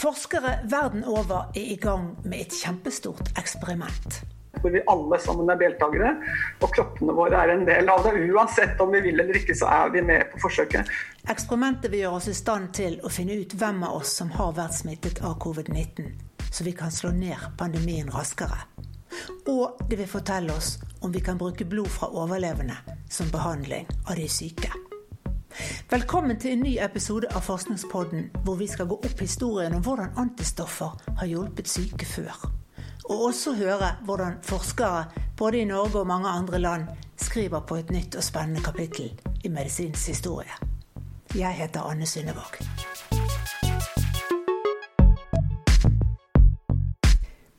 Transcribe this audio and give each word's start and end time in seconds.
Forskere 0.00 0.58
verden 0.64 1.04
over 1.04 1.50
er 1.54 1.72
i 1.74 1.76
gang 1.76 2.14
med 2.24 2.46
et 2.46 2.54
kjempestort 2.56 3.34
eksperiment. 3.36 4.22
Hvor 4.60 4.72
vi 4.72 4.80
alle 4.88 5.18
sammen 5.20 5.50
er 5.52 5.58
deltakere, 5.60 6.14
og 6.64 6.72
kroppene 6.72 7.12
våre 7.16 7.36
er 7.36 7.52
en 7.52 7.66
del 7.68 7.88
av 7.92 8.06
det. 8.06 8.14
Uansett 8.32 8.80
om 8.80 8.92
vi 8.94 9.02
vil 9.04 9.20
eller 9.20 9.36
ikke, 9.36 9.56
så 9.56 9.68
er 9.68 9.92
vi 9.92 10.02
med 10.04 10.32
på 10.32 10.40
forsøket. 10.46 10.88
Eksperimentet 11.28 11.92
vil 11.92 12.06
gjøre 12.06 12.20
oss 12.20 12.30
i 12.32 12.36
stand 12.36 12.72
til 12.80 12.96
å 13.04 13.12
finne 13.12 13.36
ut 13.42 13.52
hvem 13.60 13.84
av 13.84 14.00
oss 14.00 14.16
som 14.22 14.32
har 14.38 14.56
vært 14.56 14.78
smittet 14.80 15.20
av 15.20 15.36
covid-19, 15.44 16.08
så 16.48 16.64
vi 16.64 16.76
kan 16.76 16.92
slå 16.92 17.12
ned 17.16 17.50
pandemien 17.60 18.08
raskere. 18.14 18.64
Og 19.52 19.84
det 19.90 20.00
vil 20.00 20.08
fortelle 20.08 20.56
oss 20.56 20.78
om 21.04 21.12
vi 21.12 21.20
kan 21.24 21.40
bruke 21.40 21.68
blod 21.68 21.92
fra 21.92 22.08
overlevende 22.08 22.80
som 23.10 23.28
behandling 23.32 23.88
av 24.08 24.16
de 24.16 24.28
syke. 24.32 24.72
Velkommen 25.90 26.38
til 26.40 26.52
en 26.52 26.62
ny 26.64 26.76
episode 26.78 27.28
av 27.34 27.42
Forskningspodden, 27.42 28.28
hvor 28.44 28.54
vi 28.60 28.68
skal 28.70 28.86
gå 28.86 28.96
opp 29.00 29.20
historien 29.20 29.74
om 29.74 29.82
hvordan 29.82 30.14
antistoffer 30.22 30.94
har 31.18 31.26
hjulpet 31.26 31.68
syke 31.68 32.06
før. 32.06 32.46
Og 33.10 33.24
også 33.30 33.56
høre 33.58 33.88
hvordan 34.06 34.38
forskere 34.46 35.04
både 35.36 35.60
i 35.60 35.64
Norge 35.64 36.00
og 36.00 36.06
mange 36.06 36.28
andre 36.28 36.58
land 36.58 36.88
skriver 37.16 37.60
på 37.60 37.80
et 37.82 37.90
nytt 37.90 38.16
og 38.16 38.24
spennende 38.24 38.62
kapittel 38.62 39.10
i 39.44 39.48
medisinens 39.48 40.06
historie. 40.06 40.54
Jeg 41.34 41.52
heter 41.58 41.90
Anne 41.90 42.06
Synnevåg. 42.06 42.60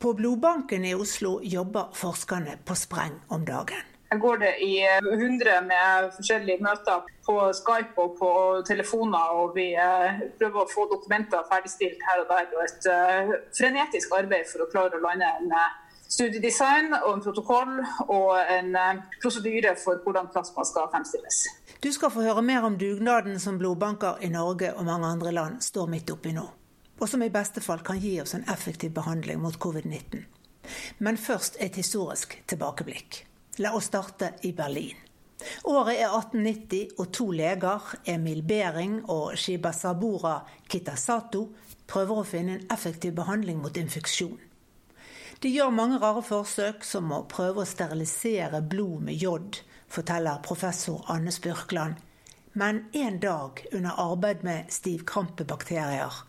På 0.01 0.13
blodbanken 0.13 0.85
i 0.85 0.95
Oslo 0.95 1.39
jobber 1.43 1.91
forskerne 1.93 2.57
på 2.65 2.75
spreng 2.75 3.19
om 3.29 3.45
dagen. 3.45 3.90
Her 4.11 4.17
går 4.17 4.37
det 4.37 4.55
i 4.59 4.73
100 5.13 5.61
med 5.63 6.09
forskjellige 6.15 6.59
møter 6.63 7.05
på 7.23 7.35
Skype 7.55 8.01
og 8.03 8.17
på 8.19 8.31
telefoner, 8.67 9.29
og 9.39 9.53
vi 9.55 9.69
eh, 9.71 10.17
prøver 10.39 10.65
å 10.65 10.71
få 10.73 10.83
dokumenter 10.91 11.45
ferdigstilt 11.47 12.03
her 12.09 12.19
og 12.25 12.27
der. 12.33 12.49
Og 12.57 12.65
et 12.65 12.89
eh, 12.91 13.31
frenetisk 13.55 14.11
arbeid 14.17 14.49
for 14.51 14.65
å 14.65 14.67
klare 14.73 14.99
å 14.99 15.05
lande 15.05 15.29
en 15.39 15.55
eh, 15.55 15.95
studiedesign 16.11 16.91
og 16.97 17.07
en 17.13 17.23
protokoll 17.23 17.79
og 18.09 18.35
en 18.57 18.75
prosedyre 19.23 19.77
for 19.79 20.03
hvordan 20.03 20.27
plasma 20.35 20.67
skal 20.67 20.91
fremstilles. 20.91 21.39
Du 21.79 21.87
skal 21.95 22.11
få 22.11 22.27
høre 22.27 22.43
mer 22.43 22.67
om 22.67 22.75
dugnaden 22.75 23.39
som 23.39 23.63
blodbanker 23.63 24.19
i 24.19 24.33
Norge 24.35 24.75
og 24.75 24.91
mange 24.91 25.07
andre 25.07 25.31
land 25.39 25.63
står 25.63 25.87
midt 25.95 26.11
oppi 26.11 26.35
nå, 26.35 26.49
og 26.99 27.07
som 27.07 27.23
i 27.23 27.31
beste 27.31 27.63
fall 27.63 27.79
kan 27.79 28.03
gi 28.03 28.17
oss 28.19 28.35
en 28.35 28.43
effektiv 28.51 28.91
behandling 28.99 29.39
mot 29.39 29.55
covid-19. 29.55 30.27
Men 30.99 31.15
først 31.15 31.63
et 31.63 31.79
historisk 31.79 32.41
tilbakeblikk. 32.51 33.23
La 33.57 33.73
oss 33.75 33.85
starte 33.85 34.33
i 34.41 34.53
Berlin. 34.53 34.95
Året 35.63 35.97
er 35.97 36.13
1890, 36.13 36.93
og 37.01 37.09
to 37.11 37.25
leger, 37.35 37.87
Emil 38.07 38.43
Behring 38.47 39.01
og 39.09 39.33
Shiba 39.35 39.73
Sabura 39.75 40.37
Kitasato, 40.69 41.49
prøver 41.89 42.21
å 42.21 42.27
finne 42.27 42.55
en 42.55 42.69
effektiv 42.71 43.17
behandling 43.17 43.59
mot 43.59 43.75
infeksjon. 43.77 44.37
De 45.41 45.49
gjør 45.49 45.73
mange 45.73 45.97
rare 45.99 46.21
forsøk, 46.23 46.85
som 46.85 47.11
å 47.11 47.25
prøve 47.27 47.63
å 47.63 47.67
sterilisere 47.67 48.61
blod 48.61 49.07
med 49.09 49.19
jod, 49.19 49.59
forteller 49.91 50.39
professor 50.45 51.03
Anne 51.11 51.33
Spurkland. 51.33 51.97
Men 52.53 52.85
en 52.93 53.19
dag 53.19 53.59
under 53.71 53.99
arbeid 53.99 54.45
med 54.47 54.71
stivkrampebakterier 54.71 56.23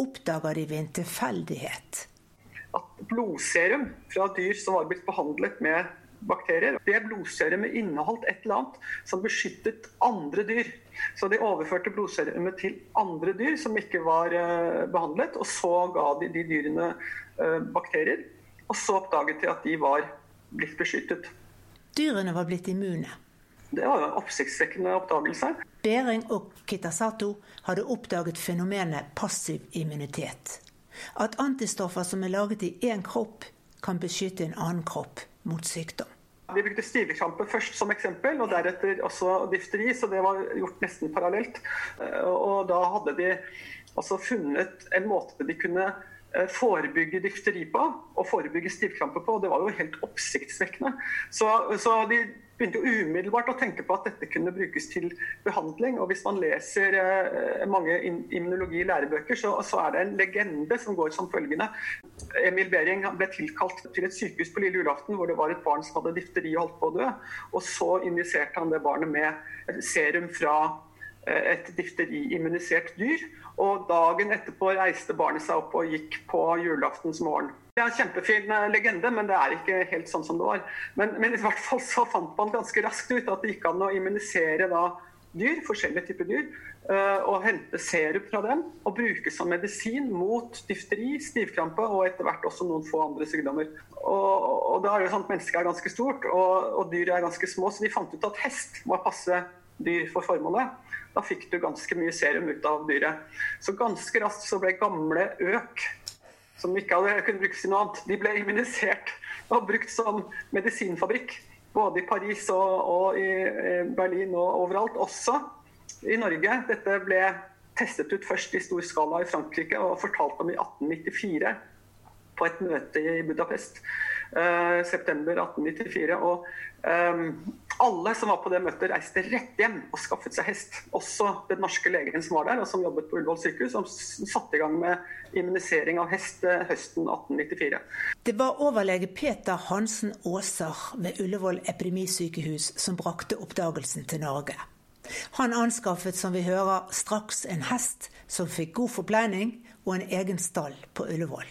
oppdager 0.00 0.56
de 0.56 0.66
ved 0.70 0.78
en 0.78 0.90
tilfeldighet 1.02 2.06
at 2.76 3.04
blodserum 3.10 3.88
fra 4.12 4.28
dyr 4.36 4.56
som 4.56 4.78
var 4.78 4.88
blitt 4.88 5.04
behandlet 5.06 5.60
med 5.64 5.90
bakterier. 6.28 6.78
Det 6.84 7.00
blodserumet 7.06 7.74
inneholdt 7.78 8.24
et 8.30 8.44
eller 8.44 8.60
annet 8.60 8.78
som 9.08 9.22
beskyttet 9.22 9.88
andre 10.04 10.44
dyr. 10.48 10.70
Så 11.18 11.28
de 11.32 11.40
overførte 11.42 11.92
blodserumet 11.94 12.58
til 12.60 12.78
andre 12.98 13.34
dyr 13.38 13.56
som 13.60 13.76
ikke 13.78 14.02
var 14.04 14.34
uh, 14.34 14.84
behandlet, 14.92 15.36
og 15.36 15.48
så 15.48 15.72
ga 15.94 16.06
de 16.20 16.30
de 16.34 16.44
dyrene 16.48 16.92
uh, 16.94 17.60
bakterier. 17.74 18.24
Og 18.68 18.78
så 18.78 19.00
oppdaget 19.00 19.42
de 19.42 19.50
at 19.50 19.66
de 19.66 19.76
var 19.80 20.06
blitt 20.52 20.78
beskyttet. 20.78 21.28
Dyrene 21.96 22.34
var 22.34 22.48
blitt 22.48 22.68
immune. 22.72 23.08
Det 23.72 23.86
var 23.88 24.04
en 24.04 24.18
oppsiktsvekkende 24.20 24.92
oppdagelse. 24.94 25.54
Behring 25.82 26.26
og 26.32 26.52
Kitasato 26.68 27.34
hadde 27.66 27.86
oppdaget 27.88 28.38
fenomenet 28.38 29.14
passiv 29.16 29.64
immunitet. 29.72 30.60
At 31.16 31.38
antistoffer 31.40 32.04
som 32.04 32.22
er 32.22 32.32
laget 32.32 32.62
i 32.62 32.74
én 32.84 33.02
kropp, 33.02 33.44
kan 33.82 33.98
beskytte 33.98 34.44
en 34.44 34.54
annen 34.54 34.84
kropp 34.86 35.24
mot 35.48 35.64
sykdom. 35.66 36.10
Vi 36.52 36.62
brukte 36.62 36.84
stivekrampe 36.84 37.46
først 37.48 37.76
som 37.78 37.92
eksempel, 37.94 38.40
og 38.44 38.50
deretter 38.52 39.00
også 39.06 39.46
difteri. 39.52 39.92
Så 39.96 40.08
det 40.12 40.20
var 40.24 40.42
gjort 40.58 40.82
nesten 40.84 41.12
parallelt. 41.14 41.60
Eh, 42.00 42.24
og 42.28 42.68
da 42.70 42.80
hadde 42.96 43.16
de 43.18 43.30
altså 43.96 44.18
funnet 44.20 44.86
en 44.96 45.08
måte 45.08 45.46
de 45.48 45.56
kunne 45.58 45.90
forebygge 46.48 47.20
difteri 47.24 47.66
på 47.68 47.82
og 48.16 48.28
forebygge 48.28 48.70
stivkrampe 48.72 49.20
på. 49.24 49.38
Det 49.42 49.50
var 49.52 49.66
jo 49.66 49.74
helt 49.76 49.98
oppsiktsvekkende. 50.06 50.94
Så, 51.30 51.50
så 51.82 51.98
de 52.10 52.22
begynte 52.62 52.78
jo 52.78 53.06
umiddelbart 53.06 53.50
å 53.50 53.56
tenke 53.58 53.84
på 53.86 53.96
at 53.96 54.06
dette 54.06 54.28
kunne 54.30 54.52
brukes 54.54 54.86
til 54.92 55.08
behandling. 55.46 55.98
og 55.98 56.10
Hvis 56.10 56.22
man 56.26 56.38
leser 56.42 56.96
eh, 56.98 57.64
mange 57.70 57.96
immunologi-lærebøker, 58.06 59.38
så, 59.38 59.54
så, 59.66 59.80
er 59.86 59.94
det 59.94 60.02
en 60.02 60.14
legende 60.20 60.78
som 60.78 60.96
går 60.98 61.14
som 61.16 61.30
følgende. 61.32 61.68
Emil 62.44 62.70
Behring 62.72 63.04
ble 63.18 63.28
tilkalt 63.34 63.82
til 63.94 64.06
et 64.06 64.16
sykehus 64.16 64.52
på 64.54 64.62
lille 64.64 64.82
julaften 64.82 65.18
hvor 65.18 65.30
det 65.30 65.38
var 65.40 65.52
et 65.52 65.64
barn 65.64 65.84
som 65.86 66.00
hadde 66.00 66.16
difteri 66.20 66.54
og 66.54 66.66
holdt 66.66 66.78
på 66.80 66.92
å 66.92 66.96
dø. 67.00 67.10
og 67.52 67.66
Så 67.66 67.90
injiserte 68.06 68.60
han 68.60 68.72
det 68.72 68.82
barnet 68.84 69.10
med 69.10 69.82
serum 69.82 70.30
fra 70.32 70.56
eh, 71.26 71.56
et 71.56 71.72
difteriimmunisert 71.78 72.94
dyr. 73.00 73.26
Og 73.60 73.84
dagen 73.88 74.32
etterpå 74.32 74.72
reiste 74.78 75.16
barnet 75.16 75.44
seg 75.44 75.60
opp 75.60 75.74
og 75.76 75.90
gikk 75.92 76.22
på 76.30 76.40
julaftens 76.62 77.20
morgen. 77.24 77.52
Det 77.72 77.80
er 77.80 77.88
en 77.88 77.96
kjempefin 77.96 78.50
eh, 78.52 78.66
legende, 78.72 79.10
men 79.12 79.28
det 79.28 79.36
er 79.36 79.54
ikke 79.56 79.84
helt 79.92 80.10
sånn 80.10 80.24
som 80.26 80.40
det 80.40 80.48
var. 80.48 80.64
Men, 81.00 81.14
men, 81.20 81.36
i 81.36 81.40
hvert 81.40 81.60
fall 81.60 81.80
så 81.84 82.04
fant 82.08 82.34
man 82.36 82.52
ganske 82.52 82.84
raskt 82.84 83.12
ut 83.12 83.30
at 83.32 83.40
det 83.44 83.54
gikk 83.54 83.64
an 83.70 83.84
å 83.86 83.88
immunisere 83.96 84.68
da 84.72 84.90
dyr, 85.32 85.62
forskjellige 85.64 86.10
typer 86.10 86.28
dyr, 86.28 86.42
eh, 86.92 87.24
og 87.24 87.46
hente 87.46 87.80
serum 87.80 88.26
fra 88.28 88.42
dem 88.44 88.66
og 88.84 88.96
bruke 88.98 89.32
som 89.32 89.48
medisin 89.48 90.10
mot 90.12 90.60
difteri, 90.68 91.14
stivkrampe 91.24 91.86
og 91.86 92.04
etter 92.10 92.28
hvert 92.28 92.44
også 92.48 92.68
noen 92.68 92.84
få 92.88 93.00
andre 93.06 93.28
sykdommer. 93.30 93.72
Og, 94.02 94.46
og 94.74 94.84
da 94.84 94.92
er 94.92 95.06
det 95.06 95.14
sånn 95.14 95.24
at 95.24 95.32
Mennesket 95.32 95.62
er 95.62 95.68
ganske 95.70 95.94
stort, 95.94 96.28
og, 96.28 96.76
og 96.76 96.92
dyr 96.92 97.14
er 97.16 97.24
ganske 97.24 97.48
små, 97.48 97.72
så 97.72 97.84
de 97.84 97.92
fant 97.94 98.12
ut 98.12 98.28
at 98.28 98.44
hest 98.44 98.82
må 98.84 99.00
passe 99.00 99.40
dyr 99.78 100.08
for 100.12 100.26
formålet. 100.26 100.74
Da 101.12 101.22
fikk 101.24 101.48
du 101.52 101.58
ganske 101.60 101.96
mye 101.98 102.12
serum 102.16 102.48
ut 102.48 102.68
av 102.68 102.86
dyret. 102.88 103.24
Så 103.60 103.76
ganske 103.76 104.22
raskt 104.22 104.46
så 104.48 104.60
ble 104.62 104.74
gamle 104.80 105.30
øk 105.40 105.84
som 106.62 106.76
ikke 106.78 106.98
hadde 106.98 107.24
kunnet 107.26 107.42
brukes 107.42 107.64
til 107.64 107.72
noe 107.72 107.82
annet. 107.84 108.02
De 108.08 108.18
ble 108.20 108.34
immunisert 108.40 109.10
og 109.52 109.66
brukt 109.68 109.90
som 109.92 110.22
medisinfabrikk. 110.54 111.34
Både 111.72 112.02
i 112.02 112.06
Paris 112.06 112.46
og, 112.52 112.72
og 112.92 113.18
i 113.18 113.28
Berlin 113.96 114.34
og 114.36 114.60
overalt. 114.66 114.98
Også 115.00 115.38
i 116.08 116.18
Norge. 116.20 116.58
Dette 116.68 116.98
ble 117.06 117.22
testet 117.78 118.12
ut 118.12 118.24
først 118.28 118.54
i 118.54 118.62
stor 118.62 118.84
skala 118.84 119.22
i 119.22 119.28
Frankrike 119.28 119.80
og 119.80 120.00
fortalt 120.02 120.40
om 120.44 120.52
i 120.52 120.58
1894 120.58 121.54
på 122.38 122.48
et 122.48 122.60
møte 122.64 123.00
i 123.00 123.22
Budapest. 123.26 123.80
Uh, 124.32 124.80
september 124.88 125.36
1894. 125.42 126.16
Og 126.16 126.46
um, 126.84 127.26
alle 127.78 128.14
som 128.14 128.28
var 128.28 128.40
på 128.42 128.50
det 128.52 128.60
møtet, 128.64 128.90
reiste 128.90 129.22
rett 129.26 129.58
hjem 129.60 129.78
og 129.92 130.00
skaffet 130.00 130.34
seg 130.36 130.48
hest. 130.50 130.78
Også 130.96 131.28
den 131.48 131.62
norske 131.64 131.92
legen 131.92 132.24
som 132.24 132.38
var 132.38 132.50
der, 132.50 132.62
og 132.62 132.68
som 132.68 132.82
jobbet 132.84 133.08
på 133.10 133.20
Ullevål 133.20 133.38
sykehus, 133.42 133.72
som 133.74 133.86
satte 133.86 134.58
i 134.58 134.62
gang 134.62 134.76
med 134.80 135.36
immunisering 135.38 136.00
av 136.02 136.10
hest 136.12 136.44
eh, 136.44 136.64
høsten 136.68 137.08
1894. 137.08 137.80
Det 138.26 138.36
var 138.38 138.60
overlege 138.62 139.08
Peter 139.12 139.58
Hansen 139.68 140.12
Aaser 140.28 140.84
ved 141.00 141.22
Ullevål 141.22 141.62
epidemisykehus 141.72 142.72
som 142.80 142.98
brakte 143.00 143.38
oppdagelsen 143.40 144.06
til 144.10 144.22
Norge. 144.24 144.58
Han 145.38 145.54
anskaffet, 145.56 146.16
som 146.16 146.32
vi 146.32 146.44
hører, 146.46 146.86
straks 146.94 147.44
en 147.50 147.64
hest 147.72 148.10
som 148.30 148.48
fikk 148.48 148.76
god 148.78 148.94
forpleining, 149.00 149.56
og 149.82 149.96
en 149.96 150.06
egen 150.14 150.38
stall 150.38 150.76
på 150.94 151.08
Ullevål. 151.10 151.48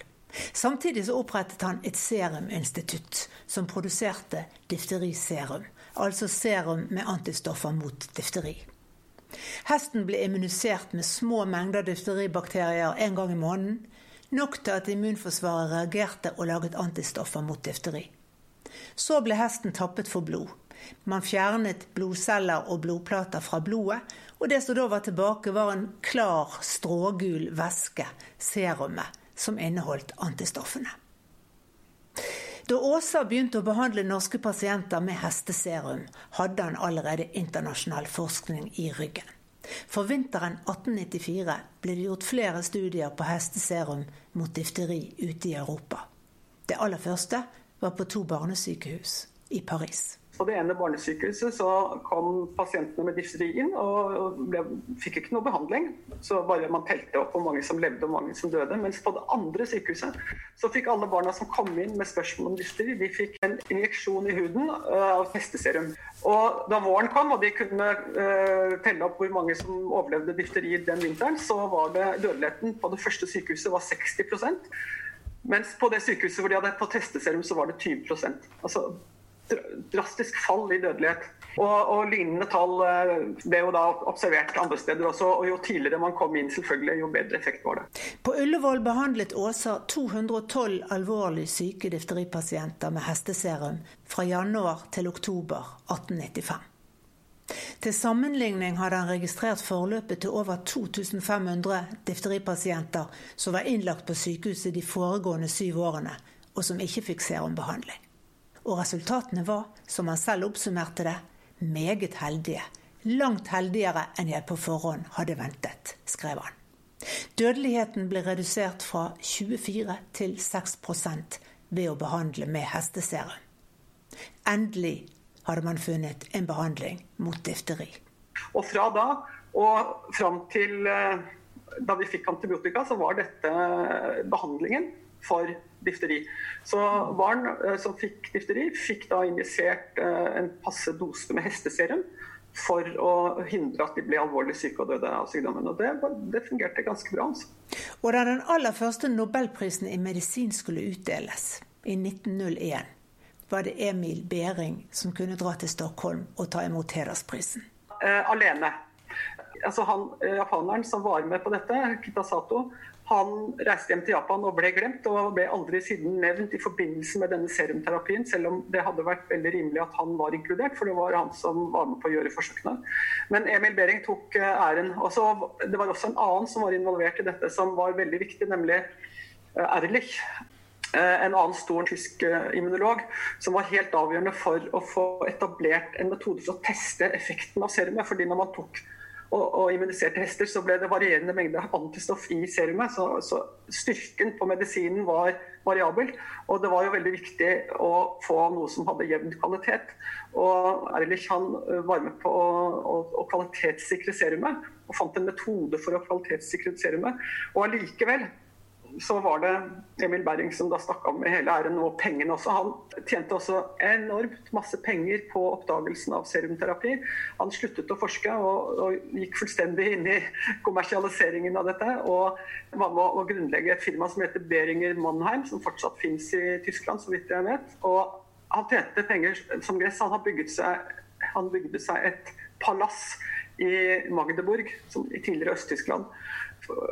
Samtidig 0.54 1.06
så 1.06 1.18
opprettet 1.20 1.62
han 1.68 1.82
et 1.84 1.98
seruminstitutt 2.00 3.26
som 3.48 3.68
produserte 3.68 4.46
difteriserum 4.72 5.66
altså 5.96 6.28
serum 6.32 6.88
med 6.90 7.08
antistoffer 7.08 7.74
mot 7.76 8.08
difteri. 8.16 8.56
Hesten 9.70 10.06
ble 10.08 10.20
immunisert 10.26 10.94
med 10.96 11.08
små 11.08 11.46
mengder 11.50 11.86
difteribakterier 11.88 12.98
en 13.00 13.16
gang 13.16 13.32
i 13.32 13.40
måneden, 13.40 13.78
nok 14.32 14.58
til 14.64 14.78
at 14.80 14.90
immunforsvaret 14.92 15.72
reagerte 15.72 16.34
og 16.38 16.48
laget 16.52 16.76
antistoffer 16.80 17.44
mot 17.44 17.62
difteri. 17.64 18.06
Så 18.96 19.20
ble 19.24 19.36
hesten 19.40 19.76
tappet 19.76 20.10
for 20.12 20.24
blod. 20.28 20.52
Man 21.06 21.24
fjernet 21.24 21.86
blodceller 21.96 22.68
og 22.72 22.82
blodplater 22.86 23.44
fra 23.44 23.60
blodet, 23.64 24.02
og 24.42 24.50
det 24.50 24.62
som 24.66 24.76
da 24.78 24.88
var 24.90 25.04
tilbake, 25.06 25.54
var 25.54 25.74
en 25.76 25.90
klar, 26.02 26.58
strågul 26.66 27.52
væske, 27.58 28.08
serumet, 28.42 29.20
som 29.36 29.60
inneholdt 29.62 30.16
antistoffene. 30.18 31.01
Da 32.72 32.78
Åsa 32.80 33.26
begynte 33.28 33.60
å 33.60 33.66
behandle 33.68 34.06
norske 34.08 34.40
pasienter 34.40 35.02
med 35.04 35.18
hesteserum, 35.20 36.06
hadde 36.38 36.64
han 36.64 36.78
allerede 36.80 37.26
internasjonal 37.36 38.08
forskning 38.08 38.70
i 38.80 38.86
ryggen. 38.96 39.28
For 39.92 40.08
vinteren 40.08 40.56
1894 40.64 41.58
ble 41.84 41.96
det 41.98 42.06
gjort 42.06 42.30
flere 42.30 42.62
studier 42.64 43.12
på 43.12 43.28
hesteserum 43.28 44.06
mot 44.40 44.56
difteri 44.56 45.02
ute 45.20 45.52
i 45.52 45.54
Europa. 45.60 46.06
Det 46.64 46.80
aller 46.80 47.04
første 47.10 47.44
var 47.84 47.92
på 48.00 48.08
to 48.08 48.24
barnesykehus 48.24 49.18
i 49.50 49.60
Paris. 49.60 50.21
På 50.42 50.46
det 50.50 50.56
ene 50.58 50.74
barnesykehuset 50.74 51.54
så 51.54 51.68
kom 52.02 52.48
pasientene 52.58 53.04
med 53.06 53.18
difteri 53.20 53.52
inn 53.62 53.76
og 53.78 54.40
ble, 54.50 54.64
fikk 54.98 55.20
ikke 55.20 55.36
noe 55.36 55.46
behandling. 55.46 55.84
Så 56.26 56.40
bare 56.50 56.70
man 56.74 56.82
telte 56.88 57.20
opp 57.20 57.36
hvor 57.36 57.44
mange 57.46 57.62
som 57.62 57.78
levde 57.78 58.08
og 58.08 58.16
mange 58.16 58.34
som 58.40 58.50
døde. 58.50 58.80
Mens 58.82 58.98
på 59.06 59.14
det 59.14 59.22
andre 59.36 59.68
sykehuset 59.70 60.18
så 60.58 60.70
fikk 60.74 60.90
alle 60.90 61.06
barna 61.12 61.30
som 61.38 61.50
kom 61.54 61.70
inn 61.76 61.94
med 62.00 62.10
spørsmål 62.10 62.50
om 62.50 62.56
difteri, 62.58 62.96
de 62.98 63.12
fikk 63.14 63.38
en 63.46 63.54
injeksjon 63.68 64.32
i 64.32 64.34
huden 64.40 64.72
eh, 64.72 65.06
av 65.12 65.30
hesteserum. 65.36 65.92
Og 66.26 66.66
da 66.74 66.82
våren 66.88 67.12
kom 67.14 67.36
og 67.36 67.46
de 67.46 67.54
kunne 67.54 67.92
uh, 68.18 68.74
telle 68.82 69.06
opp 69.06 69.22
hvor 69.22 69.30
mange 69.38 69.54
som 69.62 69.78
overlevde 69.92 70.40
difteri 70.42 70.74
den 70.90 71.06
vinteren, 71.06 71.38
så 71.38 71.60
var 71.70 71.94
det 71.94 72.10
dødeligheten 72.26 72.80
på 72.82 72.94
det 72.96 73.02
første 73.06 73.30
sykehuset 73.30 73.70
var 73.74 73.86
60% 73.86 74.74
mens 75.42 75.72
på 75.80 75.90
det 75.90 76.02
sykehuset 76.06 76.42
hvor 76.44 76.52
de 76.52 76.58
hadde 76.60 76.76
på 76.78 76.86
testeserum, 76.94 77.42
så 77.44 77.56
var 77.58 77.72
det 77.72 77.80
20 77.82 78.06
Altså 78.62 78.92
drastisk 79.94 80.38
fall 80.46 80.72
i 80.74 80.82
dødelighet. 80.82 81.30
Og, 81.60 81.90
og, 81.92 82.06
lignende 82.12 82.48
tall 82.48 82.78
eh, 82.86 83.14
ble 83.44 83.60
jo 83.66 83.72
da 83.76 83.84
observert 84.08 84.56
andre 84.62 84.78
steder 84.80 85.10
også. 85.10 85.28
og 85.42 85.48
Jo 85.50 85.58
tidligere 85.64 86.00
man 86.00 86.16
kom 86.16 86.36
inn, 86.40 86.52
selvfølgelig, 86.54 87.00
jo 87.02 87.12
bedre 87.12 87.40
effekt 87.42 87.66
var 87.68 87.82
det. 87.82 88.04
På 88.24 88.36
Ullevål 88.40 88.84
behandlet 88.86 89.36
Åsa 89.36 89.82
212 89.92 90.94
alvorlig 90.96 91.50
syke 91.52 91.92
difteripasienter 91.92 92.94
med 92.96 93.04
hesteserum 93.04 93.82
fra 94.08 94.28
januar 94.28 94.88
til 94.96 95.12
oktober 95.12 95.76
1895. 95.92 96.68
Til 97.84 97.94
sammenligning 97.94 98.78
hadde 98.80 99.02
han 99.02 99.10
registrert 99.12 99.60
forløpet 99.66 100.22
til 100.24 100.32
over 100.32 100.62
2500 100.66 101.98
difteripasienter 102.08 103.10
som 103.36 103.58
var 103.58 103.68
innlagt 103.68 104.06
på 104.08 104.16
sykehuset 104.16 104.72
de 104.78 104.86
foregående 104.86 105.50
syv 105.52 105.82
årene, 105.84 106.16
og 106.56 106.64
som 106.64 106.80
ikke 106.80 107.04
fikk 107.12 107.26
serumbehandling. 107.26 108.00
Og 108.66 108.78
resultatene 108.78 109.44
var, 109.48 109.70
som 109.90 110.10
han 110.12 110.20
selv 110.20 110.52
oppsummerte 110.52 111.06
det, 111.08 111.18
meget 111.62 112.18
heldige. 112.22 112.64
Langt 113.10 113.50
heldigere 113.50 114.08
enn 114.22 114.30
jeg 114.30 114.46
på 114.46 114.58
forhånd 114.60 115.08
hadde 115.18 115.38
ventet, 115.40 115.96
skrev 116.06 116.42
han. 116.44 116.58
Dødeligheten 117.40 118.10
ble 118.12 118.22
redusert 118.26 118.84
fra 118.86 119.08
24 119.26 119.96
til 120.14 120.36
6 120.38 120.78
ved 121.72 121.90
å 121.90 121.98
behandle 121.98 122.46
med 122.46 122.68
hesteserum. 122.70 123.42
Endelig 124.46 125.08
hadde 125.48 125.66
man 125.66 125.82
funnet 125.82 126.28
en 126.38 126.46
behandling 126.46 127.02
mot 127.18 127.40
difteri. 127.46 127.90
Og 128.54 128.66
fra 128.66 128.90
da 128.94 129.08
og 129.58 130.12
fram 130.16 130.44
til 130.52 130.86
eh, 130.88 131.22
da 131.82 131.96
vi 131.98 132.08
fikk 132.10 132.28
antibiotika, 132.30 132.84
så 132.86 132.98
var 133.00 133.18
dette 133.18 133.52
behandlingen 134.30 134.92
for 135.26 135.50
difteri. 135.86 136.22
Så 136.64 136.80
barn 137.18 137.48
eh, 137.54 137.78
som 137.82 137.96
fikk 137.98 138.32
difteri, 138.34 138.70
fikk 138.76 139.08
da 139.12 139.24
injisert 139.28 140.00
eh, 140.02 140.30
en 140.42 140.52
passe 140.64 140.94
dose 141.00 141.34
med 141.36 141.46
hesteserum 141.48 142.04
for 142.58 142.88
å 143.00 143.12
hindre 143.48 143.86
at 143.86 143.96
de 143.96 144.04
ble 144.04 144.20
alvorlig 144.20 144.58
syke 144.60 144.84
og 144.84 144.92
døde 144.92 145.08
av 145.08 145.30
sykdommen. 145.32 145.68
Og 145.72 145.80
det, 145.80 145.94
det 146.34 146.44
fungerte 146.50 146.84
ganske 146.86 147.14
bra. 147.16 147.30
Altså. 147.32 147.48
Og 148.02 148.14
da 148.16 148.26
den 148.28 148.42
aller 148.52 148.76
første 148.76 149.12
nobelprisen 149.12 149.88
i 149.88 149.98
medisin 150.02 150.52
skulle 150.56 150.84
utdeles, 150.92 151.62
i 151.88 151.96
1901, 151.96 152.98
var 153.52 153.66
det 153.66 153.74
Emil 153.84 154.22
Behring 154.30 154.84
som 154.96 155.16
kunne 155.16 155.36
dra 155.40 155.56
til 155.60 155.72
Stockholm 155.72 156.28
og 156.38 156.52
ta 156.54 156.64
imot 156.68 156.94
hedersprisen. 156.96 157.64
Eh, 158.02 158.30
alene. 158.32 158.70
Altså 159.66 159.84
han, 159.84 160.06
eh, 160.24 160.36
Japaneren 160.38 160.84
som 160.84 161.04
var 161.04 161.26
med 161.28 161.44
på 161.44 161.52
dette, 161.54 161.98
Kitasato, 162.06 162.72
han 163.12 163.32
reiste 163.68 163.92
hjem 163.92 164.04
til 164.06 164.14
Japan 164.16 164.46
og 164.48 164.56
ble 164.56 164.72
glemt, 164.76 165.08
og 165.10 165.34
ble 165.36 165.48
aldri 165.52 165.82
siden 165.84 166.20
nevnt 166.24 166.54
i 166.56 166.60
forbindelse 166.62 167.20
med 167.22 167.34
denne 167.34 167.50
serumterapien, 167.52 168.24
selv 168.28 168.48
om 168.50 168.62
det 168.72 168.84
hadde 168.86 169.06
vært 169.08 169.26
veldig 169.32 169.52
rimelig 169.56 169.82
at 169.84 169.98
han 170.00 170.14
var 170.20 170.36
inkludert, 170.38 170.78
for 170.80 170.88
det 170.88 170.96
var 170.98 171.18
han 171.18 171.34
som 171.36 171.66
var 171.74 171.90
med 171.90 172.00
på 172.02 172.08
å 172.10 172.14
gjøre 172.14 172.32
forsøkene. 172.36 172.78
Men 173.34 173.50
Emil 173.52 173.76
Behring 173.78 174.00
tok 174.06 174.38
eh, 174.40 174.48
æren. 174.68 174.94
Også, 174.96 175.26
det 175.66 175.80
var 175.80 175.92
også 175.92 176.12
en 176.12 176.22
annen 176.24 176.48
som 176.52 176.66
var 176.66 176.78
involvert 176.78 177.20
i 177.20 177.28
dette, 177.28 177.52
som 177.52 177.76
var 177.80 177.98
veldig 178.00 178.22
viktig, 178.24 178.48
nemlig 178.52 178.80
eh, 178.80 179.68
Erlich. 179.68 180.16
Eh, 180.96 181.18
en 181.26 181.36
annen 181.36 181.56
stor 181.56 181.86
tysk 181.88 182.24
immunolog 182.56 183.04
som 183.44 183.56
var 183.56 183.70
helt 183.72 183.94
avgjørende 183.96 184.34
for 184.36 184.64
å 184.76 184.82
få 184.84 185.06
etablert 185.28 186.00
en 186.00 186.12
metode 186.12 186.44
for 186.44 186.58
å 186.58 186.64
teste 186.66 187.12
effekten 187.16 187.64
av 187.64 187.72
serumet. 187.72 188.08
fordi 188.08 188.28
når 188.28 188.44
man 188.44 188.56
tok 188.56 188.82
og, 189.32 189.46
og 189.56 189.72
immuniserte 189.72 190.20
hester, 190.20 190.50
så 190.50 190.62
ble 190.66 190.76
det 190.82 190.90
varierende 190.92 191.34
mengde 191.36 191.62
antistoff 191.76 192.28
i 192.36 192.42
serumet. 192.52 192.92
Så, 192.96 193.08
så, 193.24 193.40
styrken 193.72 194.34
på 194.36 194.48
medisinen 194.50 195.06
var 195.08 195.38
variabel. 195.64 196.12
Og 196.52 196.60
det 196.64 196.72
var 196.74 196.84
jo 196.84 196.94
veldig 196.98 197.14
viktig 197.16 197.52
å 197.80 197.92
få 198.26 198.38
noe 198.52 198.68
som 198.72 198.90
hadde 198.90 199.08
jevn 199.08 199.32
kvalitet. 199.40 199.96
Og 200.36 200.92
Erlich 201.00 201.30
han 201.32 201.48
var 201.88 202.04
med 202.04 202.20
på 202.20 202.34
å, 202.36 202.46
å, 202.92 202.98
å 203.24 203.26
kvalitetssikre 203.32 204.16
serumet, 204.16 204.68
og 204.92 205.00
fant 205.00 205.16
en 205.20 205.30
metode 205.32 205.80
for 205.80 205.96
å 205.96 206.04
kvalitetssikre 206.04 206.76
serumet. 206.82 207.24
Og 207.56 207.70
allikevel 207.70 208.28
så 209.00 209.20
var 209.20 209.40
det 209.40 209.52
Emil 210.06 210.24
Berring 210.26 210.52
som 210.54 210.70
da 210.72 210.78
stakk 210.82 211.06
av 211.08 211.20
med 211.20 211.32
hele 211.32 211.54
æren 211.54 211.78
og 211.82 211.98
pengene 212.00 212.34
også. 212.36 212.54
Han 212.56 213.06
tjente 213.08 213.36
også 213.38 213.62
enormt 213.84 214.52
masse 214.56 214.78
penger 214.84 215.24
på 215.32 215.44
oppdagelsen 215.54 216.16
av 216.18 216.26
serumterapi. 216.30 216.98
Han 217.40 217.54
sluttet 217.54 217.92
å 217.94 217.98
forske 218.02 218.34
og, 218.36 218.82
og 218.84 219.18
gikk 219.18 219.40
fullstendig 219.42 219.88
inn 219.96 220.10
i 220.12 220.18
kommersialiseringen 220.66 221.58
av 221.60 221.70
dette. 221.72 221.98
Og 222.10 222.40
var 222.84 222.96
med 222.98 223.20
å 223.22 223.26
grunnlegge 223.30 223.76
et 223.76 223.86
firma 223.86 224.10
som 224.12 224.26
heter 224.26 224.44
Beringer 224.52 225.00
Mannheim, 225.00 225.46
som 225.50 225.64
fortsatt 225.64 226.00
fins 226.02 226.32
i 226.38 226.58
Tyskland, 226.66 227.04
så 227.04 227.14
vidt 227.14 227.32
jeg 227.32 227.48
vet. 227.48 227.78
Og 227.88 228.20
han 228.52 228.70
tjente 228.72 229.08
penger 229.08 229.38
som 229.64 229.80
gress. 229.80 230.02
Han, 230.02 230.24
bygget 230.26 230.54
seg, 230.54 230.96
han 231.36 231.52
bygde 231.54 231.82
seg 231.82 232.12
et 232.12 232.34
palass 232.62 233.14
i 233.62 234.10
Magdeburg, 234.14 234.70
som 234.90 235.06
i 235.14 235.22
tidligere 235.22 235.54
Øst-Tyskland 235.54 236.08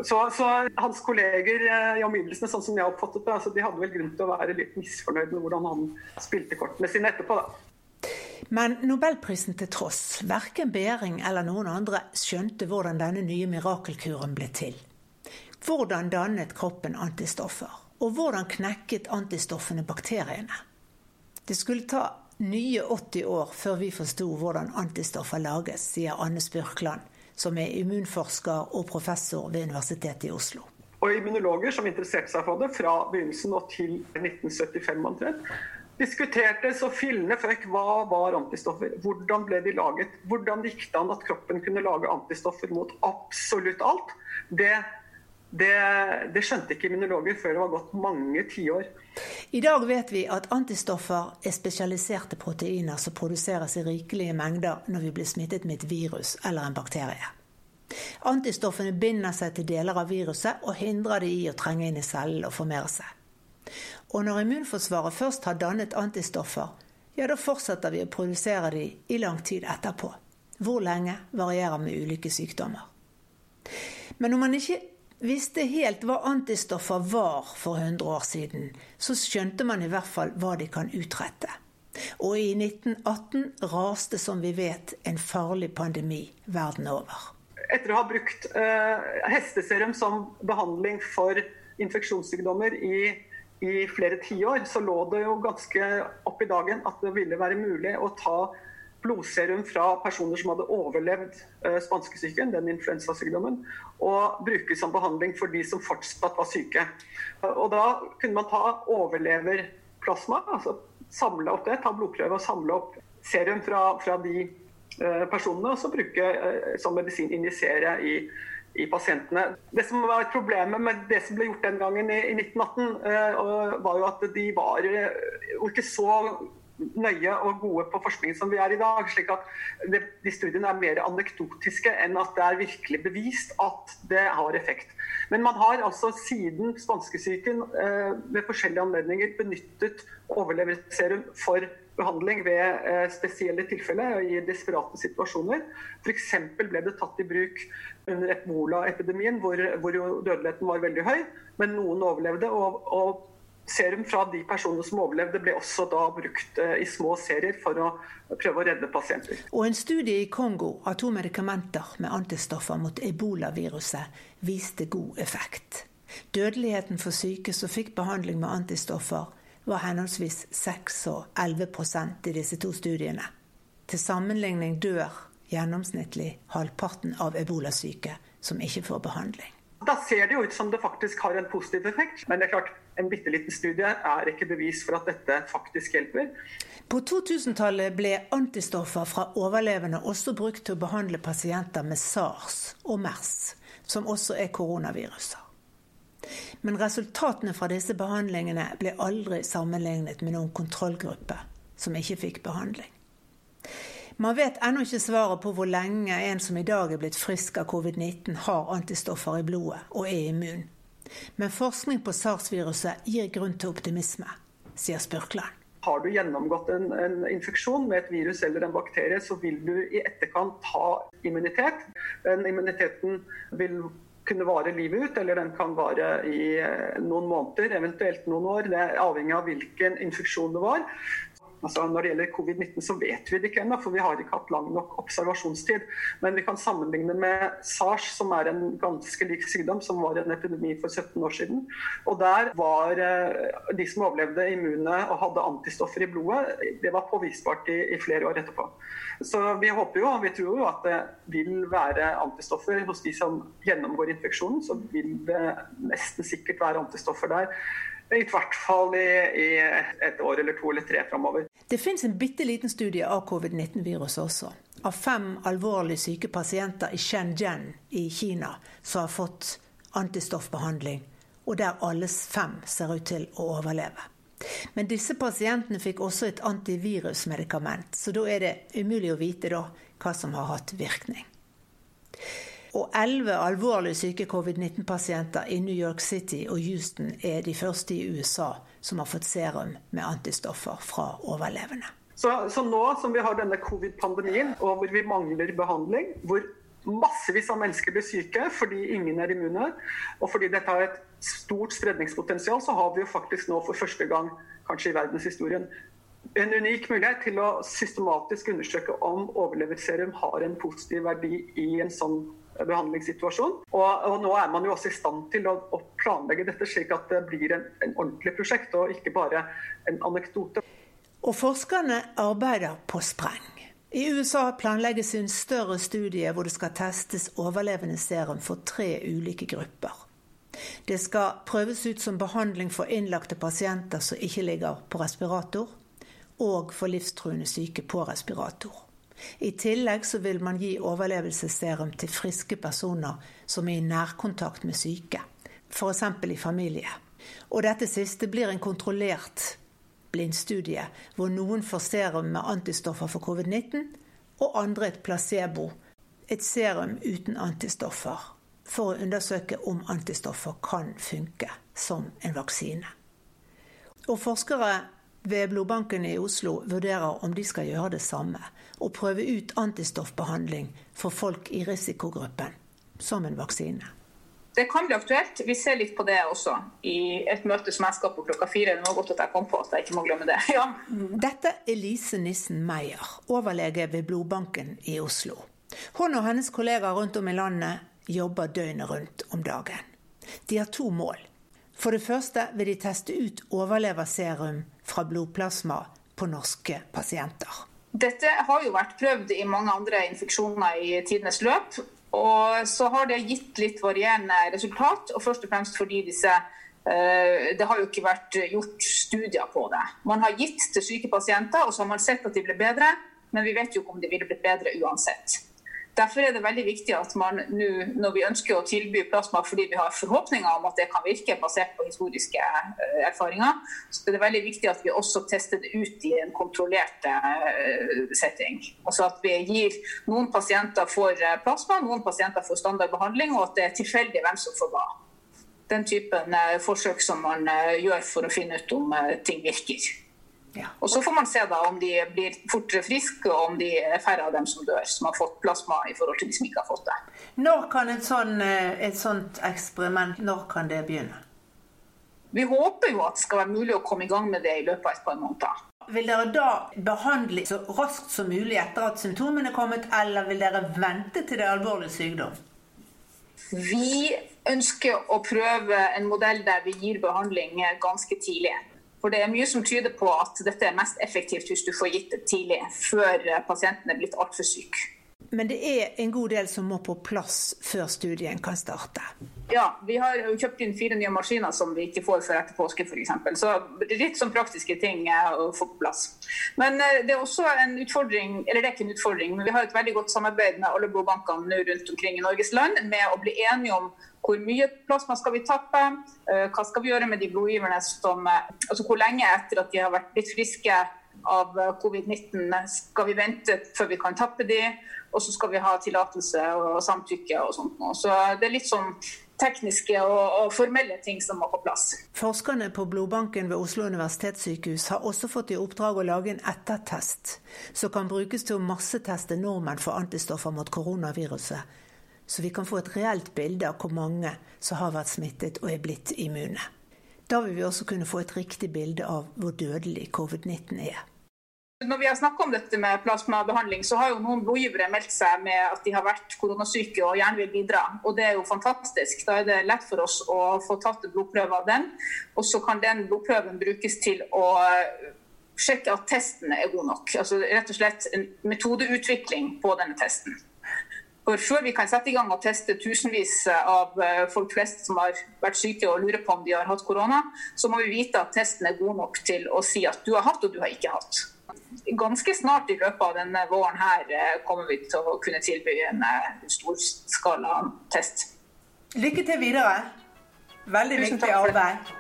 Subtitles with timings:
[0.03, 3.81] så, så, hans kolleger eh, i omgivelsene, sånn som jeg oppfattet det, altså, de hadde
[3.81, 5.89] vel grunn til å være litt misfornøyd med hvordan han
[6.21, 7.39] spilte kortene sine etterpå.
[7.39, 8.09] da.
[8.55, 14.47] Men nobelprisen til tross, verken Behring eller noen andre skjønte hvordan denne nye mirakelkuren ble
[14.55, 14.79] til.
[15.65, 17.69] Hvordan dannet kroppen antistoffer?
[17.99, 20.63] Og hvordan knekket antistoffene bakteriene?
[21.45, 22.05] Det skulle ta
[22.39, 27.03] nye 80 år før vi forsto hvordan antistoffer lages, sier Anne Spurkland
[27.39, 30.65] som er immunforsker og professor ved Universitetet i Oslo.
[30.99, 35.45] Og immunologer som interesserte seg for det fra begynnelsen og til 1975 omtrent,
[35.99, 41.11] diskuterte så fillende føkk hva var antistoffer, hvordan ble de laget, hvordan gikk det an
[41.15, 44.13] at kroppen kunne lage antistoffer mot absolutt alt.
[44.49, 44.75] Det
[45.49, 48.85] det, det, skjønte ikke immunologer før det var gått mange tiår.
[49.57, 55.07] I dag vet vi at antistoffer er spesialiserte proteiner som produseres i rikelige mengder når
[55.07, 57.33] vi blir smittet med et virus eller en bakterie.
[58.29, 62.05] Antistoffene binder seg til deler av viruset og hindrer det i å trenge inn i
[62.05, 63.09] cellen og formere seg.
[64.13, 66.69] Og når immunforsvaret først har dannet antistoffer,
[67.17, 70.11] ja, da fortsetter vi å produsere de i lang tid etterpå.
[70.59, 72.85] Hvor lenge varierer med ulike sykdommer.
[74.17, 74.79] Men når man ikke
[75.19, 80.31] visste helt hva antistoffer var for 100 år siden, så skjønte man i hvert fall
[80.39, 81.51] hva de kan utrette.
[82.23, 87.33] Og i 1918 raste, som vi vet, en farlig pandemi verden over.
[87.69, 91.37] Etter å ha brukt eh, hesteserum som behandling for
[91.79, 93.01] infeksjonssykdommer i,
[93.65, 95.91] i flere tiår, så lå det jo ganske
[96.29, 98.39] opp i dagen at det ville være mulig å ta
[99.01, 103.61] blodserum fra personer som hadde overlevd uh, spanskesyken, den influensasykdommen,
[104.03, 106.85] og brukes som behandling for de som fortsatt var syke.
[107.43, 107.85] Og Da
[108.21, 110.77] kunne man ta overleverplasma, altså
[111.09, 114.45] samle opp det, ta blodprøve og samle opp serum fra, fra de
[114.99, 118.15] uh, personene, og så bruke uh, som medisin injisere i,
[118.75, 119.53] i pasientene.
[119.71, 123.97] Det som var Problemet med det som ble gjort den gangen i, i 1918, var
[123.97, 126.21] jo at de var ikke så
[126.79, 129.09] nøye og gode på forskning som vi er i dag.
[129.09, 129.45] slik at
[129.91, 134.55] det, De studiene er mer anekdotiske enn at det er virkelig bevist at det har
[134.55, 134.95] effekt.
[135.29, 141.67] Men man har altså siden spanskesyken eh, ved forskjellige anledninger benyttet overleverserum for
[141.99, 142.59] behandling ved
[142.91, 145.65] eh, spesielle tilfeller i desperate situasjoner.
[146.05, 146.35] F.eks.
[146.59, 147.63] ble det tatt i bruk
[148.07, 151.25] under ebola-epidemien, hvor, hvor dødeligheten var veldig høy,
[151.59, 152.49] men noen overlevde.
[152.49, 153.25] og, og
[153.69, 157.77] Serum fra de personene som overlevde, ble også da brukt eh, i små serier for
[157.77, 157.89] å
[158.33, 159.43] prøve å redde pasienter.
[159.53, 165.85] Og En studie i Kongo av to medikamenter med antistoffer mot ebolaviruset viste god effekt.
[166.33, 169.29] Dødeligheten for syke som fikk behandling med antistoffer,
[169.69, 173.27] var henholdsvis 6 og 11% i disse to studiene.
[173.89, 175.13] Til sammenligning dør
[175.51, 179.53] gjennomsnittlig halvparten av ebolasyke som ikke får behandling.
[179.87, 182.27] Da ser det jo ut som det faktisk har en positiv effekt.
[182.27, 185.95] Men det er klart, en bitte liten studie er ikke bevis for at dette faktisk
[185.95, 186.31] hjelper.
[186.89, 192.99] På 2000-tallet ble antistoffer fra overlevende også brukt til å behandle pasienter med SARS og
[193.03, 193.35] MERS,
[193.87, 195.45] som også er koronaviruser.
[196.61, 201.37] Men resultatene fra disse behandlingene ble aldri sammenlignet med noen kontrollgruppe
[201.79, 202.91] som ikke fikk behandling.
[204.19, 207.61] Man vet ennå ikke svaret på hvor lenge en som i dag er blitt frisk
[207.61, 210.65] av covid-19, har antistoffer i blodet og er immun.
[211.39, 214.27] Men forskning på SARS-viruset gir grunn til optimisme,
[214.75, 215.55] sier Spurkland.
[215.85, 219.77] Har du gjennomgått en, en, infeksjon med et virus eller en bakterie, så vil du
[219.87, 220.89] i etterkant ha
[221.23, 221.85] immunitet.
[222.25, 223.21] Den immuniteten
[223.61, 223.79] vil
[224.29, 228.69] kunne vare livet ut, eller den kan vare i eh, noen måneder, eventuelt noen år.
[228.69, 230.85] Det er avhengig av hvilken infeksjon det var.
[231.59, 234.37] Altså, når det gjelder covid-19 så vet vi det ikke ennå, for vi har ikke
[234.37, 235.85] hatt lang nok observasjonstid.
[236.23, 240.31] Men vi kan sammenligne med SARS, som er en ganske lik sykdom, som var en
[240.35, 241.65] epidemi for 17 år siden.
[242.07, 247.09] Og der var eh, de som overlevde immune og hadde antistoffer i blodet, det var
[247.11, 248.69] påvisbart i, i flere år etterpå.
[249.21, 250.99] Så vi håper jo, og vi tror jo at det
[251.33, 254.63] vil være antistoffer hos de som gjennomgår infeksjonen.
[254.63, 255.43] Så vil det
[255.91, 257.51] nesten sikkert være antistoffer der.
[258.15, 259.09] I hvert fall i,
[259.43, 259.49] i,
[260.07, 261.45] et år eller to eller tre framover.
[261.67, 264.51] Det finnes en bitte liten studie av covid-19-viruset også.
[264.81, 269.59] Av fem alvorlig syke pasienter i Shenzhen i Kina som har fått
[269.91, 271.03] antistoffbehandling,
[271.45, 274.09] og der alle fem ser ut til å overleve.
[274.73, 279.65] Men disse pasientene fikk også et antivirusmedikament, så da er det umulig å vite da,
[279.99, 281.25] hva som har hatt virkning.
[282.77, 288.09] Og elleve alvorlig syke covid-19-pasienter i New York City og Houston er de første i
[288.13, 291.89] USA som har fått serum med antistoffer fra overlevende.
[292.19, 296.43] Så, så nå som vi har denne covid-pandemien, og hvor vi mangler behandling, hvor
[296.85, 299.71] massevis av mennesker blir syke fordi ingen er immune,
[300.19, 304.07] og fordi dette har et stort spredningspotensial, så har vi jo faktisk nå for første
[304.11, 304.29] gang
[304.67, 305.65] kanskje i verdenshistorien
[306.37, 311.91] en unik mulighet til å systematisk undersøke om overleverserum har en positiv verdi i en
[311.93, 312.19] sånn
[312.67, 313.55] behandlingssituasjon.
[313.71, 316.91] Og, og, nå er man jo også i stand til å, å planlegge dette slik
[316.95, 319.45] at det blir en, en, ordentlig prosjekt, og ikke bare
[319.89, 320.63] en anekdote.
[321.19, 323.55] Og forskerne arbeider på spreng.
[323.91, 329.47] I USA planlegges en større studie hvor det skal testes overlevende serum for tre ulike
[329.49, 330.05] grupper.
[330.85, 335.69] Det skal prøves ut som behandling for innlagte pasienter som ikke ligger på respirator,
[336.39, 338.88] og for livstruende syke på respirator.
[339.39, 344.77] I tillegg så vil man gi overlevelsesserum til friske personer som er i nærkontakt med
[344.77, 345.21] syke,
[345.69, 346.03] f.eks.
[346.23, 346.89] i familie.
[347.49, 349.57] Og dette siste blir en kontrollert
[350.11, 350.83] blindstudie,
[351.15, 353.85] hvor noen får serum med antistoffer for covid-19,
[354.39, 355.69] og andre et placebo,
[356.29, 358.35] et serum uten antistoffer,
[358.69, 362.85] for å undersøke om antistoffer kan funke som en vaksine.
[364.07, 364.71] Og forskere
[365.23, 368.41] ved blodbanken i Oslo vurderer om de skal gjøre det samme
[368.79, 372.55] og prøve ut antistoffbehandling for folk i risikogruppen
[372.99, 373.95] som en vaksine.
[374.55, 375.41] Det kan bli aktuelt.
[375.45, 378.73] Vi ser litt på det også i et møte som jeg skal på klokka fire.
[378.75, 380.39] Det var godt at jeg kom på at jeg ikke må glemme det.
[380.57, 380.65] Ja.
[381.27, 385.37] Dette er Lise Nissen Meyer, overlege ved blodbanken i Oslo.
[385.99, 389.85] Hun og hennes kollegaer rundt om i landet jobber døgnet rundt om dagen.
[390.49, 391.28] De har to mål.
[391.79, 395.79] For det første vil de teste ut overleverserum fra blodplasma
[396.19, 397.63] på norske pasienter.
[397.89, 401.79] Dette har jo vært prøvd i mange andre infeksjoner i tidenes løp.
[402.19, 407.51] Og så har det gitt litt varierende resultat, og først og fremst fordi disse eh,
[407.57, 409.83] det har jo ikke vært gjort studier på det.
[410.09, 412.89] Man har gitt til syke pasienter, og så har man sett at de ble bedre,
[413.29, 415.37] men vi vet jo ikke om de ville blitt bedre uansett.
[415.97, 417.67] Derfor er det veldig viktig at man nå,
[417.99, 421.35] når vi ønsker å tilby plasma fordi vi har forhåpninger om at det kan virke
[421.41, 423.59] basert på historiske eh, erfaringer,
[423.91, 428.05] så er det veldig viktig at vi også tester det ut i en kontrollert eh,
[428.15, 428.61] setting.
[428.85, 429.75] Altså at vi gir
[430.07, 434.39] noen pasienter får eh, plasma, noen pasienter får standardbehandling, og at det er tilfeldig hvem
[434.39, 434.85] som får hva.
[435.69, 436.33] Den typen
[436.65, 437.43] forsøk som man
[437.77, 439.83] gjør for å finne ut om ting virker.
[440.53, 440.67] Ja.
[440.79, 444.01] Og Så får man se da om de blir fortere friske, og om de er
[444.01, 446.63] færre av dem som dør, som har fått plasma i forhold til de som ikke
[446.63, 446.97] har fått det.
[447.45, 451.25] Når kan et, sånn, eh, et sånt eksperiment når kan det begynne?
[452.31, 454.65] Vi håper jo at det skal være mulig å komme i gang med det i
[454.65, 455.65] løpet av et par måneder.
[455.89, 456.49] Vil dere da
[456.85, 461.39] behandle så raskt som mulig etter at symptomene er kommet, eller vil dere vente til
[461.39, 462.35] det er alvorlig sykdom?
[463.49, 464.11] Vi
[464.49, 468.53] ønsker å prøve en modell der vi gir behandling ganske tidlig.
[468.99, 471.93] For det er mye som tyder på at dette er mest effektivt hvis du får
[471.93, 472.59] gitt det tidlig,
[472.91, 474.75] før pasienten er blitt altfor syk.
[475.31, 479.03] Men det er en god del som må på plass før studien kan starte?
[479.49, 482.85] Ja, vi har kjøpt inn fire nye maskiner som vi ikke får før etter påske
[482.85, 483.13] f.eks.
[483.41, 483.53] Så
[483.89, 486.03] litt sånn praktiske ting å få på plass.
[486.61, 489.55] Men eh, det er også en utfordring, eller det er ikke en utfordring, men vi
[489.55, 493.17] har et veldig godt samarbeid med alle blodbankene rundt omkring i Norges land med å
[493.21, 493.89] bli enige om
[494.25, 495.81] hvor mye plasma skal vi tappe?
[496.29, 499.71] Eh, hva skal vi gjøre med de blodgiverne som eh, Altså hvor lenge etter at
[499.73, 500.79] de har vært blitt friske
[501.25, 504.59] av eh, covid-19 skal vi vente før vi kan tappe de?
[505.11, 507.95] Og så skal vi ha tillatelse og samtykke og sånt noe.
[507.97, 508.93] Så det er litt sånn
[509.39, 511.93] tekniske og, og, formelle ting som må på plass.
[512.19, 517.37] Forskerne på blodbanken ved Oslo universitetssykehus har også fått i oppdrag å lage en ettertest
[517.71, 521.77] som kan brukes til å masseteste nordmenn for antistoffer mot koronaviruset
[522.29, 525.71] så vi kan få et reelt bilde av hvor mange som har vært smittet og
[525.73, 526.61] er blitt immune.
[527.29, 530.99] Da vil vi også kunne få et riktig bilde av hvor dødelig covid-19 er.
[531.85, 535.39] Når vi har snakka om dette med plasmabehandling, så har jo noen blodgivere meldt seg
[535.45, 537.85] med at de har vært koronasyke og gjerne vil bidra.
[538.03, 539.21] Og det er jo fantastisk.
[539.23, 541.87] Da er det lett for oss å få tatt en blodprøve av den.
[542.35, 544.49] Og så kan den blodprøven brukes til å
[545.55, 547.15] sjekke at testen er god nok.
[547.23, 550.35] Altså rett og slett en metodeutvikling på denne testen.
[551.23, 554.99] For før vi kan sette i gang og teste tusenvis av eh, folk flest som
[554.99, 557.23] har vært syke og lurer på om de har hatt korona,
[557.55, 560.27] så må vi vite at testen er god nok til å si at du har
[560.27, 561.27] hatt og du har ikke hatt.
[561.97, 565.75] Ganske snart i løpet av denne våren her eh, kommer vi til å kunne tilby
[565.89, 567.61] en eh, storskala
[567.93, 568.25] test.
[568.97, 569.75] Lykke til videre.
[570.65, 571.93] Veldig viktig arbeid.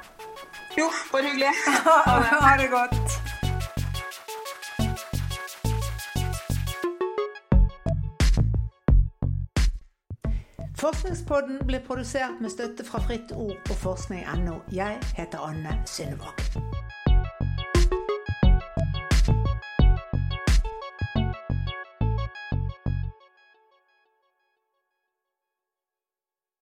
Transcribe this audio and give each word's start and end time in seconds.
Jo, 0.77 0.89
bare 1.11 1.23
hyggelig. 1.29 1.53
ha 2.45 2.55
det 2.57 2.69
godt. 2.73 3.19
Forskningspodden 10.79 11.59
blir 11.67 11.79
produsert 11.79 12.41
med 12.41 12.49
støtte 12.49 12.85
fra 12.85 13.01
Fritt 13.03 13.31
Ord 13.35 13.57
og 13.69 13.75
forskning.no. 13.75 14.61
Jeg 14.71 14.97
heter 15.15 15.37
Anne 15.49 15.81
Synnevåg. 15.85 16.88